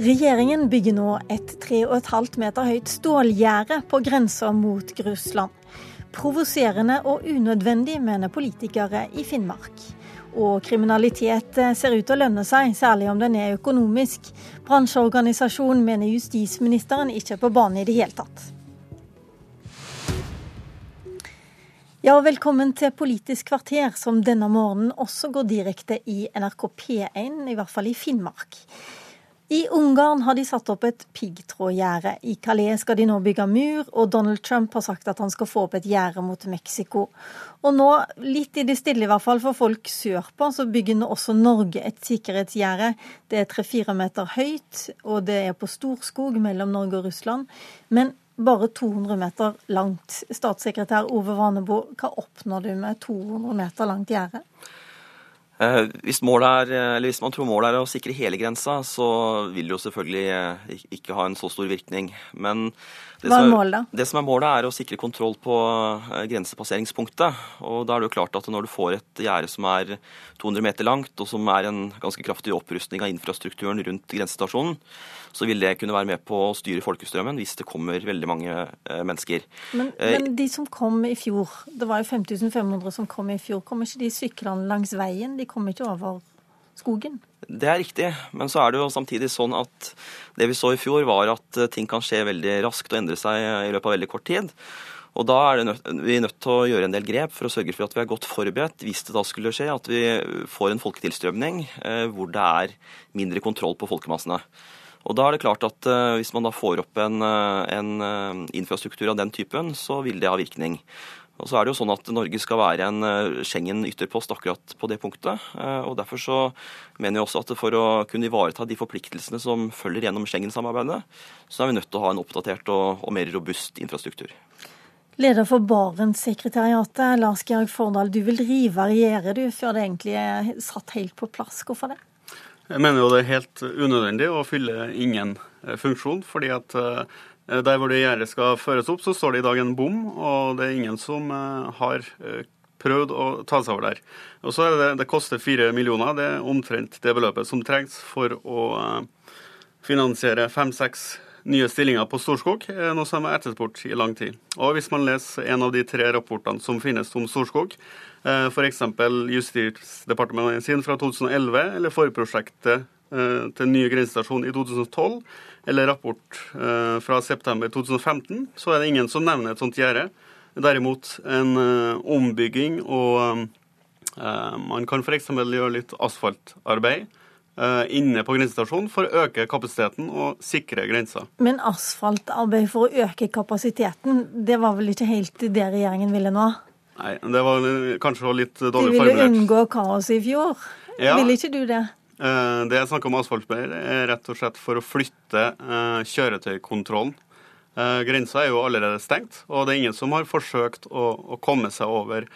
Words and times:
Regjeringen 0.00 0.62
bygger 0.72 0.94
nå 0.96 1.14
et 1.28 1.50
3,5 1.60 2.38
meter 2.40 2.64
høyt 2.64 2.88
stålgjerde 2.88 3.82
på 3.90 3.98
grensa 4.00 4.48
mot 4.56 4.94
Russland. 5.04 5.52
Provoserende 6.16 7.02
og 7.04 7.26
unødvendig, 7.28 7.98
mener 8.00 8.32
politikere 8.32 9.02
i 9.12 9.24
Finnmark. 9.28 9.82
Og 10.40 10.62
kriminalitet 10.64 11.58
ser 11.76 11.92
ut 11.98 12.06
til 12.08 12.16
å 12.16 12.20
lønne 12.22 12.46
seg, 12.48 12.72
særlig 12.78 13.10
om 13.12 13.20
den 13.20 13.36
er 13.36 13.58
økonomisk. 13.58 14.30
Bransjeorganisasjonen 14.70 15.84
mener 15.84 16.08
justisministeren 16.08 17.12
ikke 17.12 17.36
er 17.36 17.42
på 17.44 17.52
banen 17.60 17.82
i 17.82 17.84
det 17.84 17.98
hele 17.98 18.16
tatt. 18.22 18.46
Ja, 22.00 22.16
velkommen 22.24 22.72
til 22.72 22.96
Politisk 22.96 23.52
kvarter, 23.52 23.92
som 24.00 24.24
denne 24.24 24.48
morgenen 24.48 24.96
også 24.96 25.28
går 25.36 25.52
direkte 25.52 26.00
i 26.08 26.22
NRK 26.32 26.68
P1, 26.72 27.44
i 27.52 27.60
hvert 27.60 27.76
fall 27.76 27.92
i 27.92 27.96
Finnmark. 28.06 28.62
I 29.52 29.68
Ungarn 29.70 30.22
har 30.22 30.34
de 30.38 30.44
satt 30.46 30.68
opp 30.70 30.84
et 30.86 31.00
piggtrådgjerde. 31.10 32.12
I 32.22 32.36
Calais 32.38 32.84
skal 32.84 32.94
de 33.00 33.08
nå 33.10 33.16
bygge 33.24 33.48
mur, 33.50 33.88
og 33.98 34.12
Donald 34.14 34.44
Trump 34.46 34.76
har 34.78 34.84
sagt 34.86 35.08
at 35.10 35.18
han 35.18 35.32
skal 35.34 35.48
få 35.50 35.64
opp 35.66 35.72
et 35.74 35.88
gjerde 35.90 36.22
mot 36.22 36.44
Mexico. 36.52 37.08
Og 37.66 37.74
nå, 37.74 37.88
litt 38.22 38.60
i 38.62 38.64
det 38.68 38.76
stille 38.78 39.08
i 39.08 39.10
hvert 39.10 39.24
fall 39.24 39.42
for 39.42 39.58
folk 39.58 39.90
sørpå, 39.90 40.52
så 40.54 40.68
bygger 40.70 41.00
nå 41.00 41.08
også 41.10 41.34
Norge 41.34 41.82
et 41.82 41.98
sikkerhetsgjerde. 42.06 42.92
Det 43.26 43.40
er 43.40 43.48
tre-fire 43.50 43.96
meter 43.98 44.30
høyt, 44.36 44.84
og 45.02 45.26
det 45.26 45.40
er 45.48 45.58
på 45.58 45.66
Storskog 45.74 46.38
mellom 46.38 46.70
Norge 46.76 47.00
og 47.00 47.08
Russland. 47.08 47.50
Men 47.90 48.14
bare 48.38 48.70
200 48.70 49.18
meter 49.18 49.58
langt. 49.74 50.20
Statssekretær 50.30 51.10
Ove 51.10 51.34
Vanebo, 51.42 51.88
hva 51.98 52.12
oppnår 52.22 52.70
du 52.70 52.70
med 52.86 53.02
200 53.02 53.58
meter 53.64 53.90
langt 53.90 54.14
gjerde? 54.14 54.44
Eh, 55.60 55.82
hvis, 56.06 56.22
er, 56.24 56.70
hvis, 57.04 57.20
man 57.20 57.34
tror 57.34 57.48
målet 57.48 57.74
er 57.74 57.82
å 57.82 57.88
sikre 57.88 58.16
hele 58.16 58.38
grensa, 58.40 58.78
så 58.86 59.50
vil 59.52 59.68
det 59.68 59.74
jo 59.74 59.82
selvfølgelig 59.82 60.24
eh, 60.32 60.86
ikke 60.96 61.16
ha 61.18 61.26
en 61.28 61.36
så 61.36 61.50
stor 61.52 61.68
virkning. 61.68 62.08
Men 62.32 62.70
det, 63.20 63.28
Hva 63.28 63.42
er 63.42 63.50
målet, 63.52 63.74
da? 63.74 63.98
det 64.00 64.06
som 64.08 64.22
er 64.22 64.24
målet, 64.24 64.48
er 64.48 64.64
å 64.64 64.72
sikre 64.72 64.96
kontroll 65.00 65.34
på 65.44 65.56
eh, 66.16 66.24
grensepasseringspunktet. 66.30 67.44
Og 67.68 67.84
da 67.84 67.96
er 67.96 68.00
det 68.00 68.08
jo 68.08 68.16
klart 68.16 68.38
at 68.38 68.48
når 68.48 68.64
du 68.64 68.72
får 68.72 68.96
et 68.96 69.24
gjerde 69.26 69.50
som 69.52 69.68
er 69.68 69.98
200 70.40 70.64
meter 70.64 70.88
langt, 70.88 71.12
og 71.20 71.28
som 71.28 71.50
er 71.52 71.68
en 71.68 71.82
ganske 72.00 72.24
kraftig 72.24 72.54
opprustning 72.56 73.04
av 73.04 73.12
infrastrukturen 73.12 73.84
rundt 73.84 74.08
grensestasjonen, 74.08 74.78
så 75.36 75.46
vil 75.46 75.60
det 75.62 75.76
kunne 75.78 75.94
være 75.94 76.08
med 76.08 76.24
på 76.26 76.38
å 76.48 76.54
styre 76.56 76.82
folkestrømmen 76.82 77.36
hvis 77.38 77.52
det 77.60 77.68
kommer 77.68 78.00
veldig 78.02 78.30
mange 78.30 78.54
eh, 78.56 79.02
mennesker. 79.04 79.44
Men, 79.76 79.92
men, 80.00 80.32
de 80.40 80.48
som 80.50 80.64
kom 80.64 81.04
i 81.04 81.12
fjor, 81.18 81.52
det 81.68 81.86
var 81.90 82.00
jo 82.00 82.08
5500 82.08 82.96
som 82.96 83.08
kom 83.10 83.30
i 83.34 83.38
fjor, 83.42 83.60
kommer 83.66 83.84
ikke 83.84 84.06
de 84.06 84.10
syklende 84.14 84.70
langs 84.70 84.96
veien? 84.96 85.36
De 85.36 85.46
kommer 85.50 85.74
ikke 85.74 85.88
over 85.90 86.20
skogen? 86.78 87.18
Det 87.50 87.68
er 87.68 87.80
riktig, 87.80 88.12
men 88.36 88.50
så 88.52 88.62
er 88.62 88.72
det 88.72 88.80
jo 88.80 88.92
samtidig 88.92 89.30
sånn 89.32 89.56
at 89.56 89.92
det 90.38 90.48
vi 90.50 90.56
så 90.56 90.72
i 90.74 90.80
fjor, 90.80 91.02
var 91.08 91.32
at 91.34 91.58
eh, 91.58 91.70
ting 91.72 91.88
kan 91.90 92.04
skje 92.04 92.22
veldig 92.28 92.60
raskt 92.66 92.92
og 92.92 93.02
endre 93.02 93.18
seg 93.18 93.36
i 93.40 93.74
løpet 93.74 93.90
av 93.90 93.96
veldig 93.96 94.10
kort 94.12 94.26
tid. 94.28 94.50
Og 95.18 95.26
da 95.26 95.36
er 95.50 95.64
nødt, 95.66 95.86
vi 96.06 96.20
nødt 96.22 96.36
til 96.38 96.52
å 96.54 96.66
gjøre 96.70 96.86
en 96.86 96.94
del 96.94 97.06
grep 97.06 97.32
for 97.34 97.48
å 97.48 97.52
sørge 97.52 97.74
for 97.74 97.88
at 97.88 97.96
vi 97.96 98.02
er 98.04 98.10
godt 98.12 98.28
forberedt 98.30 98.84
hvis 98.86 99.02
det 99.08 99.16
da 99.16 99.24
skulle 99.26 99.50
skje 99.54 99.66
at 99.72 99.90
vi 99.90 100.02
får 100.50 100.74
en 100.74 100.82
folketilstrømning 100.82 101.64
eh, 101.82 102.04
hvor 102.14 102.30
det 102.30 102.44
er 102.44 102.76
mindre 103.18 103.42
kontroll 103.42 103.74
på 103.78 103.90
folkemassene. 103.90 104.38
Og 105.08 105.16
da 105.16 105.26
er 105.26 105.34
det 105.34 105.40
klart 105.42 105.64
at 105.64 105.88
eh, 105.88 106.18
Hvis 106.20 106.34
man 106.36 106.44
da 106.44 106.52
får 106.52 106.82
opp 106.82 107.00
en, 107.00 107.22
en 107.24 107.90
uh, 108.04 108.42
infrastruktur 108.56 109.08
av 109.10 109.16
den 109.16 109.32
typen, 109.32 109.72
så 109.74 110.02
vil 110.04 110.20
det 110.20 110.28
ha 110.28 110.36
virkning. 110.38 110.78
Og 111.40 111.48
så 111.48 111.58
er 111.58 111.64
det 111.64 111.72
jo 111.72 111.78
sånn 111.80 111.92
at 111.94 112.10
Norge 112.12 112.40
skal 112.42 112.60
være 112.60 112.88
en 112.90 113.06
eh, 113.06 113.40
Schengen-ytterpost 113.46 114.32
akkurat 114.34 114.74
på 114.78 114.90
det 114.90 115.00
punktet. 115.02 115.40
Eh, 115.56 115.80
og 115.88 115.96
Derfor 116.00 116.20
så 116.20 116.38
mener 117.00 117.20
jeg 117.20 117.26
også 117.26 117.42
at 117.44 117.54
for 117.58 117.76
å 117.76 117.86
kunne 118.10 118.28
ivareta 118.28 118.66
de 118.68 118.78
forpliktelsene 118.78 119.40
som 119.42 119.68
følger 119.74 120.08
gjennom 120.08 120.28
Schengen-samarbeidet, 120.28 121.00
så 121.48 121.64
er 121.64 121.70
vi 121.70 121.78
nødt 121.78 121.90
til 121.90 122.00
å 122.00 122.04
ha 122.06 122.12
en 122.14 122.22
oppdatert 122.22 122.70
og, 122.72 123.02
og 123.04 123.16
mer 123.16 123.32
robust 123.32 123.80
infrastruktur. 123.82 124.32
Leder 125.20 125.44
for 125.44 125.60
Barentssekretariatet, 125.68 127.18
Lars 127.20 127.42
Georg 127.48 127.68
Fordal. 127.68 128.12
Du 128.12 128.22
vil 128.24 128.40
rive 128.40 128.86
regjere 128.88 129.34
du, 129.36 129.42
før 129.52 129.76
det 129.76 129.82
egentlig 129.84 130.14
er 130.16 130.54
satt 130.64 130.94
helt 130.96 131.16
på 131.18 131.28
plass. 131.28 131.60
Hvorfor 131.68 131.92
det? 131.92 131.98
Jeg 132.70 132.80
mener 132.80 133.02
jo 133.02 133.10
det 133.10 133.24
er 133.24 133.32
helt 133.32 133.64
unødvendig 133.66 134.30
å 134.30 134.44
fylle 134.46 134.92
ingen 134.94 135.34
eh, 135.66 135.76
funksjon. 135.80 136.22
fordi 136.24 136.52
at 136.54 136.76
der 137.50 137.78
hvor 137.80 137.90
det 137.90 137.98
gjerdet 137.98 138.30
skal 138.30 138.58
føres 138.60 138.88
opp, 138.92 139.02
så 139.02 139.14
står 139.16 139.34
det 139.34 139.42
i 139.42 139.46
dag 139.48 139.58
en 139.58 139.74
bom, 139.78 140.02
og 140.14 140.58
det 140.58 140.68
er 140.68 140.76
ingen 140.78 140.98
som 141.00 141.32
eh, 141.34 141.70
har 141.80 142.04
eh, 142.22 142.44
prøvd 142.80 143.10
å 143.10 143.24
ta 143.48 143.58
seg 143.64 143.74
over 143.74 143.88
der. 143.88 144.02
Og 144.46 144.54
så 144.54 144.68
er 144.68 144.76
det, 144.78 144.90
det 145.00 145.08
koster 145.10 145.42
fire 145.42 145.70
millioner. 145.76 146.14
Det 146.16 146.28
er 146.36 146.46
omtrent 146.46 147.00
det 147.02 147.16
beløpet 147.16 147.48
som 147.48 147.64
trengs 147.66 147.98
for 148.12 148.38
å 148.40 148.68
finansiere 149.84 150.46
fem-seks 150.52 151.10
nye 151.50 151.66
stillinger 151.72 152.06
på 152.08 152.20
Storskog, 152.20 152.66
noe 152.68 153.08
som 153.08 153.26
er 153.26 153.36
etterspurt 153.36 153.82
i 153.88 153.96
lang 153.96 154.14
tid. 154.16 154.38
Og 154.56 154.76
hvis 154.76 154.90
man 154.92 155.04
leser 155.08 155.48
en 155.52 155.64
av 155.66 155.74
de 155.74 155.82
tre 155.88 156.08
rapportene 156.12 156.60
som 156.64 156.80
finnes 156.80 157.12
om 157.16 157.26
Storskog, 157.28 157.76
f.eks. 158.24 158.80
Justisdepartementet 159.34 160.64
sin 160.68 160.84
fra 160.84 160.96
2011 161.00 161.76
eller 161.80 161.94
forprosjektet 161.94 162.88
til 163.10 163.66
nye 163.66 163.88
grensestasjonen 163.90 164.46
i 164.46 164.52
2012, 164.54 165.16
eller 165.66 165.86
rapport 165.86 166.40
eh, 166.54 166.98
fra 167.00 167.20
september 167.22 167.68
2015, 167.68 168.46
så 168.56 168.74
er 168.74 168.80
det 168.80 168.90
ingen 168.92 169.08
som 169.12 169.24
nevner 169.26 169.54
et 169.54 169.62
sånt 169.62 169.78
gjerde. 169.78 170.08
Derimot 170.60 171.18
en 171.24 171.54
eh, 171.60 172.00
ombygging 172.16 172.80
og 172.82 173.46
eh, 174.16 174.54
man 174.66 174.88
kan 174.90 175.04
f.eks. 175.04 175.30
gjøre 175.30 175.74
litt 175.78 175.96
asfaltarbeid 175.98 177.10
inne 177.92 178.22
på 178.24 178.32
grensestasjonen 178.32 178.86
for 178.88 179.04
å 179.04 179.24
øke 179.26 179.44
kapasiteten 179.50 180.06
og 180.08 180.38
sikre 180.40 180.86
grensa. 180.88 181.26
Men 181.44 181.58
asfaltarbeid 181.68 182.70
for 182.72 182.86
å 182.86 183.02
øke 183.04 183.26
kapasiteten, 183.28 184.22
det 184.46 184.56
var 184.62 184.78
vel 184.78 184.94
ikke 184.94 185.04
helt 185.04 185.36
det 185.42 185.66
regjeringen 185.74 186.14
ville 186.14 186.32
nå? 186.32 186.46
Nei, 187.02 187.12
det 187.20 187.42
var 187.44 187.66
kanskje 188.00 188.32
litt 188.38 188.62
dårlig 188.62 188.94
formulert. 188.94 189.10
De 189.10 189.18
ville 189.18 189.42
unngå 189.42 189.60
kaos 189.74 190.08
i 190.14 190.22
fjor. 190.24 190.56
Ja. 191.02 191.18
Ville 191.18 191.36
ikke 191.36 191.52
du 191.52 191.60
det? 191.68 191.82
Eh, 192.20 192.62
det 192.68 192.76
jeg 192.76 192.88
snakker 192.90 193.08
om 193.08 193.16
asfaltbeier, 193.20 193.70
er 193.72 194.08
rett 194.10 194.26
og 194.28 194.36
slett 194.36 194.58
for 194.60 194.76
å 194.76 194.84
flytte 194.84 195.44
eh, 195.56 196.00
kjøretøykontrollen. 196.04 197.14
Eh, 197.80 198.00
grensa 198.04 198.42
er 198.42 198.50
jo 198.50 198.60
allerede 198.60 199.00
stengt, 199.00 199.44
og 199.48 199.64
det 199.64 199.74
er 199.74 199.80
ingen 199.80 199.96
som 199.96 200.12
har 200.12 200.28
forsøkt 200.28 200.90
å, 200.90 201.06
å 201.16 201.40
komme 201.40 201.72
seg 201.72 201.88
over 201.88 202.28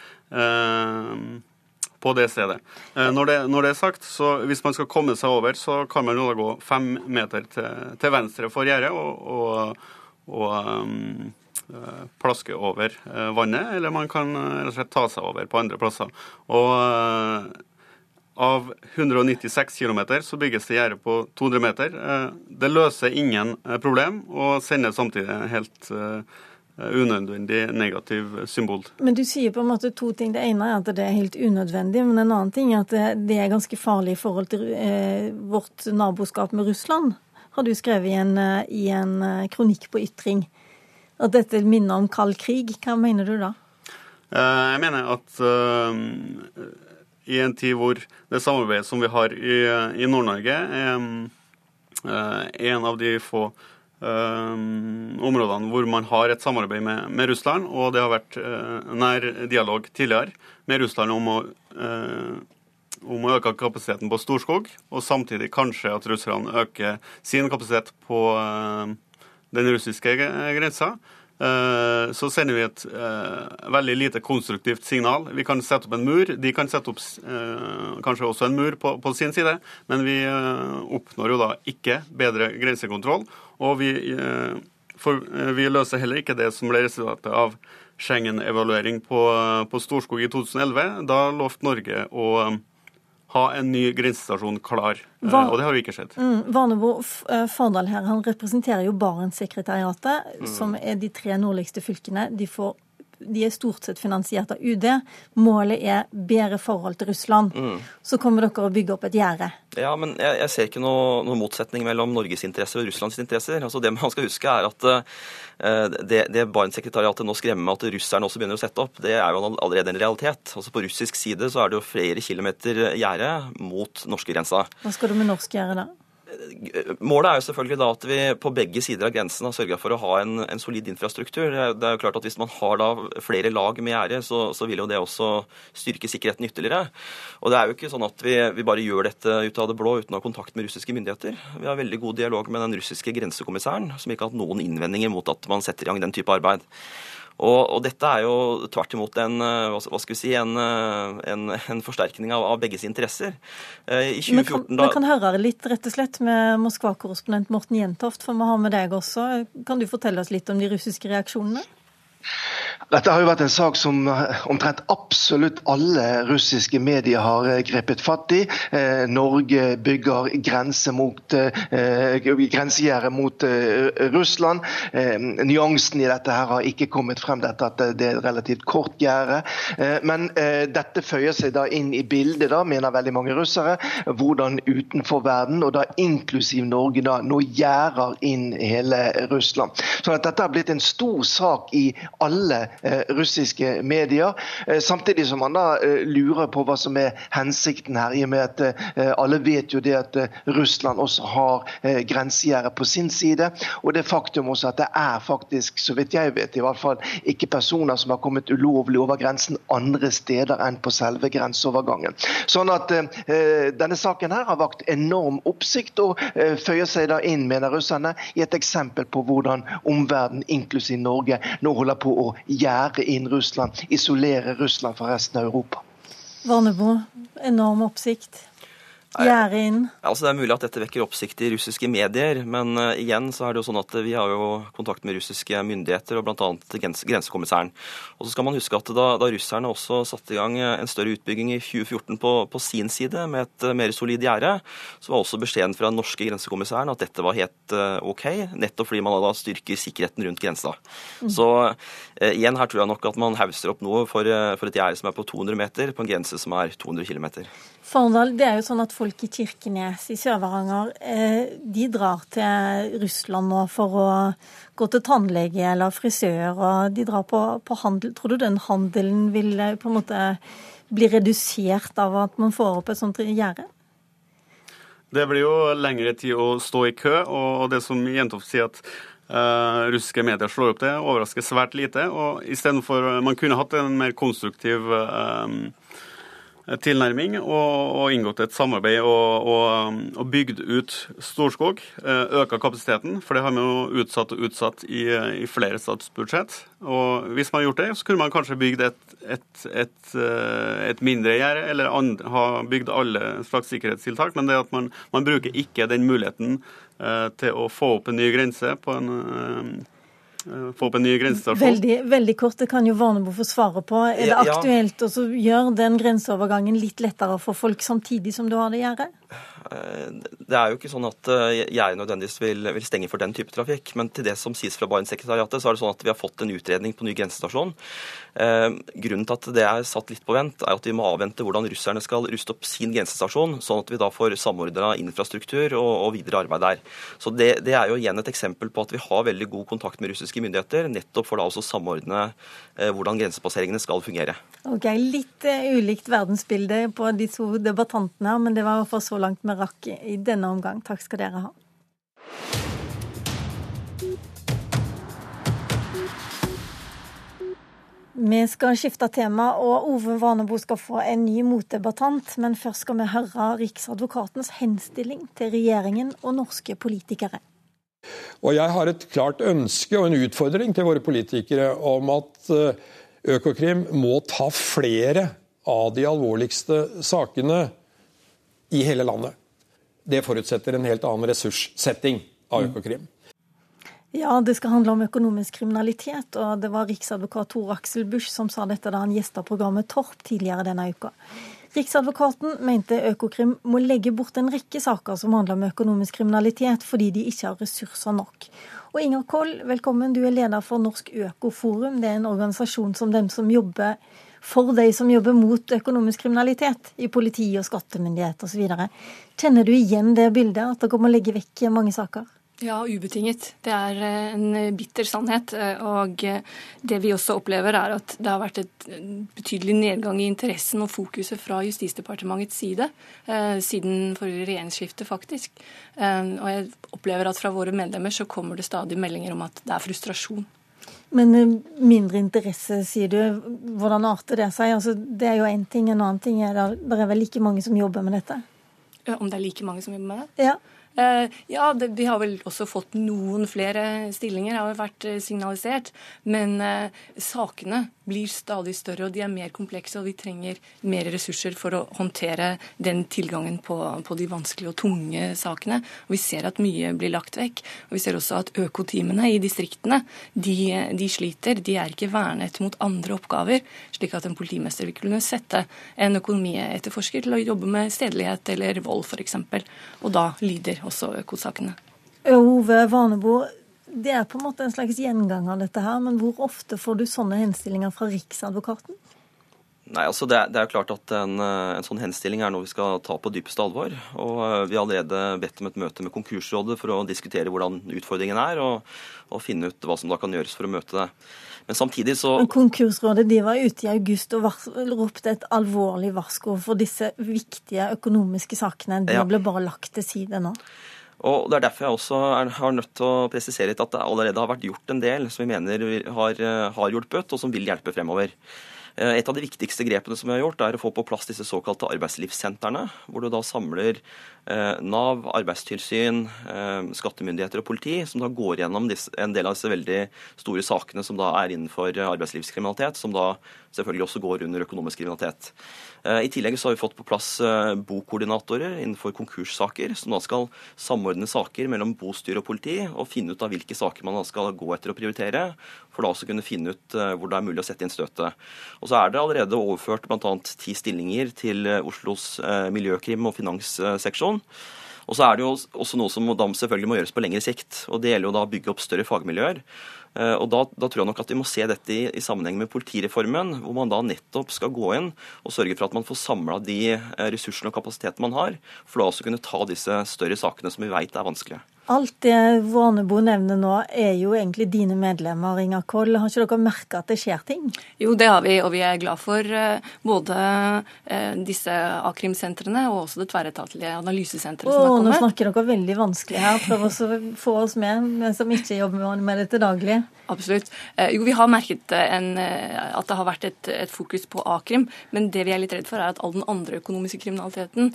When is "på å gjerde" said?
222.01-223.05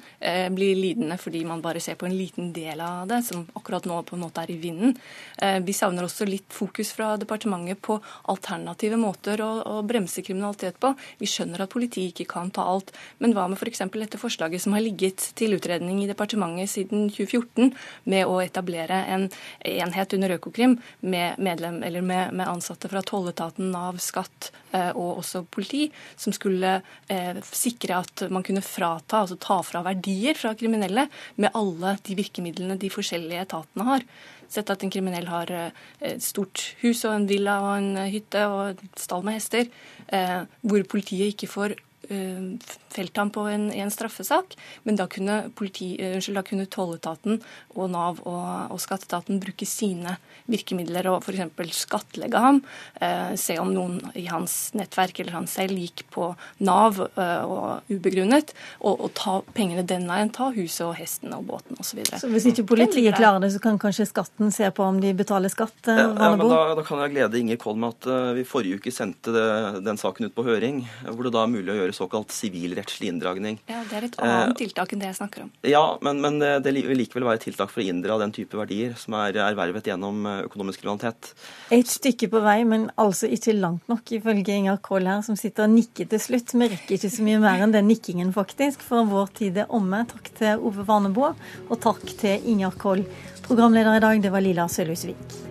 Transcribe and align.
blir 0.54 0.78
lidende 0.78 1.18
fordi 1.20 1.42
man 1.48 1.64
bare 1.64 1.82
ser 1.82 1.98
på 1.98 2.06
en 2.06 2.14
liten 2.14 2.52
del 2.54 2.84
av 2.86 3.10
det, 3.10 3.24
som 3.26 3.48
akkurat 3.58 3.79
akkurat 3.80 3.86
nå 3.86 4.04
på 4.04 4.16
en 4.16 4.24
måte 4.24 4.42
er 4.42 4.52
i 4.52 4.58
vinden. 4.58 4.96
Eh, 5.38 5.60
vi 5.60 5.74
savner 5.74 6.04
også 6.04 6.28
litt 6.28 6.52
fokus 6.52 6.92
fra 6.92 7.18
departementet 7.18 7.82
på 7.82 8.00
alternative 8.28 8.98
måter 8.98 9.42
å, 9.42 9.80
å 9.80 9.84
bremse 9.84 10.22
kriminalitet 10.22 10.80
på. 10.80 10.94
Vi 11.20 11.28
skjønner 11.28 11.64
at 11.64 11.72
politiet 11.72 12.14
ikke 12.14 12.34
kan 12.34 12.52
ta 12.52 12.64
alt, 12.64 12.92
men 13.20 13.34
hva 13.34 13.48
med 13.48 13.58
f.eks. 13.60 13.80
For 13.90 14.00
dette 14.00 14.20
forslaget 14.20 14.62
som 14.62 14.74
har 14.74 14.84
ligget 14.84 15.32
til 15.36 15.56
utredning 15.56 16.04
i 16.04 16.10
departementet 16.10 16.70
siden 16.70 17.10
2014, 17.10 17.74
med 18.10 18.28
å 18.28 18.40
etablere 18.42 19.04
en 19.10 19.30
enhet 19.66 20.14
under 20.14 20.36
Økokrim 20.36 20.78
med, 21.02 21.40
medlem, 21.40 21.80
med, 21.80 22.34
med 22.34 22.48
ansatte 22.48 22.90
fra 22.90 23.02
tolletaten, 23.06 23.72
Nav, 23.72 24.00
skatt 24.02 24.52
eh, 24.74 24.92
og 24.92 25.22
også 25.22 25.44
politi, 25.52 25.88
som 26.20 26.34
skulle 26.36 26.80
eh, 27.08 27.40
sikre 27.46 28.00
at 28.02 28.26
man 28.34 28.46
kunne 28.46 28.64
frata, 28.66 29.24
altså 29.24 29.40
ta 29.40 29.60
fra 29.66 29.84
verdier 29.86 30.38
fra 30.38 30.54
kriminelle 30.58 31.08
med 31.40 31.54
alle 31.58 31.96
de 32.06 32.18
virkemidlene 32.18 32.78
de 32.80 32.90
forskjellige 32.94 33.46
etatene 33.48 33.69
etatene 33.70 33.86
har. 33.90 34.06
Sett 34.50 34.70
at 34.70 34.82
en 34.82 34.90
kriminell 34.90 35.28
har 35.30 35.52
eh, 35.52 35.72
et 36.02 36.24
stort 36.24 36.76
hus 36.82 37.06
og 37.06 37.14
en 37.14 37.28
villa 37.30 37.60
og 37.62 37.78
en 37.78 37.98
hytte 38.10 38.48
og 38.50 38.72
et 38.72 39.00
stall 39.00 39.24
med 39.24 39.38
hester, 39.38 39.68
eh, 40.12 40.46
hvor 40.62 40.84
politiet 40.90 41.36
ikke 41.36 41.48
får 41.48 41.76
felt 42.08 43.18
ham 43.18 43.30
på 43.30 43.42
en, 43.50 43.70
en 43.72 43.92
straffesak, 43.92 44.56
men 44.84 44.98
da 45.00 45.08
kunne, 45.12 45.50
politi, 45.56 45.94
eh, 46.00 46.16
unnskyld, 46.18 46.40
da 46.40 46.46
kunne 46.46 46.68
tolletaten 46.72 47.40
og 47.76 47.90
Nav 47.94 48.22
og, 48.26 48.74
og 48.74 48.82
skatteetaten 48.82 49.40
bruke 49.44 49.68
sine 49.70 50.18
virkemidler 50.50 51.10
og 51.12 51.24
f.eks. 51.24 51.84
skattlegge 51.84 52.42
ham. 52.42 52.62
Eh, 53.02 53.36
se 53.40 53.60
om 53.62 53.72
noen 53.74 54.00
i 54.18 54.26
hans 54.30 54.74
nettverk 54.78 55.22
eller 55.22 55.38
han 55.38 55.50
selv 55.50 55.78
gikk 55.78 56.06
på 56.14 56.32
Nav 56.66 57.02
eh, 57.10 57.44
og 57.46 57.92
ubegrunnet, 57.92 58.54
og, 58.82 58.96
og, 58.96 59.10
ta 59.20 59.40
pengene 59.56 59.86
den 59.88 60.08
veien. 60.10 60.34
Ta 60.34 60.50
huset 60.56 60.86
og 60.88 60.96
hesten 60.98 61.34
og 61.36 61.46
båten 61.50 61.78
osv. 61.78 61.90
Så, 61.90 61.98
videre. 61.98 62.22
så 62.22 62.30
hvis 62.32 62.50
ikke 62.52 62.68
politiet 62.74 63.18
klarer 63.18 63.42
det, 63.44 63.52
så 63.56 63.62
kan 63.64 63.80
kanskje 63.82 64.08
skatten 64.10 64.54
se 64.54 64.70
på 64.76 64.86
om 64.86 65.00
de 65.02 65.14
betaler 65.18 65.52
skatt? 65.52 65.78
Eh, 65.86 66.00
ja, 66.00 66.10
ja, 66.10 66.32
men 66.36 66.46
da, 66.50 66.62
da, 66.80 66.86
kan 66.86 67.02
jeg 67.06 67.16
glede 67.16 67.42
Inger 67.42 67.60
Koll 67.62 67.80
med 67.80 67.98
at 67.98 68.10
uh, 68.10 68.34
vi 68.38 68.46
forrige 68.48 68.80
uke 68.80 68.94
sendte 68.94 69.34
det, 69.36 69.48
den 69.86 70.00
saken 70.00 70.30
ut 70.30 70.36
på 70.36 70.46
høring, 70.48 70.84
hvor 71.10 71.26
det 71.28 71.34
da 71.36 71.46
er 71.46 71.54
mulig 71.54 71.74
å 71.74 71.80
gjøre 71.82 71.89
såkalt 71.96 72.34
sivilrettslig 72.34 73.10
inndragning. 73.12 73.60
Ja, 73.70 73.82
Det 73.90 73.98
er 73.98 74.08
et 74.08 74.18
annet 74.22 74.54
eh, 74.54 74.58
tiltak 74.64 74.94
enn 74.94 75.04
det 75.04 75.10
jeg 75.10 75.18
snakker 75.20 75.46
om. 75.46 75.52
Ja, 75.68 75.84
men, 76.06 76.22
men 76.24 76.40
eh, 76.46 76.58
det 76.64 76.74
vil 76.76 77.00
likevel 77.00 77.28
være 77.28 77.42
tiltak 77.46 77.74
for 77.74 77.84
å 77.84 77.88
inndra 77.88 78.20
den 78.22 78.34
type 78.36 78.58
verdier 78.60 78.96
som 79.00 79.18
er 79.20 79.40
ervervet 79.46 79.90
gjennom 79.92 80.22
eh, 80.30 80.44
økonomisk 80.50 80.84
kriminalitet. 80.84 81.34
Et 81.76 81.90
stykke 81.90 82.32
på 82.32 82.44
vei, 82.46 82.60
men 82.70 82.88
altså 83.00 83.30
ikke 83.32 83.58
langt 83.58 83.90
nok, 83.92 84.16
ifølge 84.20 84.56
Inger 84.56 84.80
Koll 84.86 85.10
her, 85.10 85.24
som 85.26 85.40
sitter 85.40 85.68
og 85.68 85.76
nikker 85.76 86.10
til 86.14 86.24
slutt. 86.24 86.56
Vi 86.56 86.72
rekker 86.76 86.98
ikke 86.98 87.14
så 87.14 87.26
mye 87.26 87.42
mer 87.44 87.66
enn 87.66 87.76
den 87.76 87.90
nikkingen, 87.90 88.34
faktisk, 88.36 88.86
for 88.86 89.10
vår 89.10 89.36
tid 89.42 89.64
er 89.66 89.76
omme. 89.76 90.06
Takk 90.10 90.32
til 90.40 90.66
Ove 90.70 90.88
Vanebo, 90.88 91.34
og 91.68 91.78
takk 91.84 92.06
til 92.20 92.50
Inger 92.54 92.76
Koll. 92.80 93.06
Programleder 93.50 93.98
i 93.98 94.04
dag, 94.04 94.26
det 94.26 94.34
var 94.34 94.46
Lila 94.46 94.70
Sølhusvik. 94.70 95.49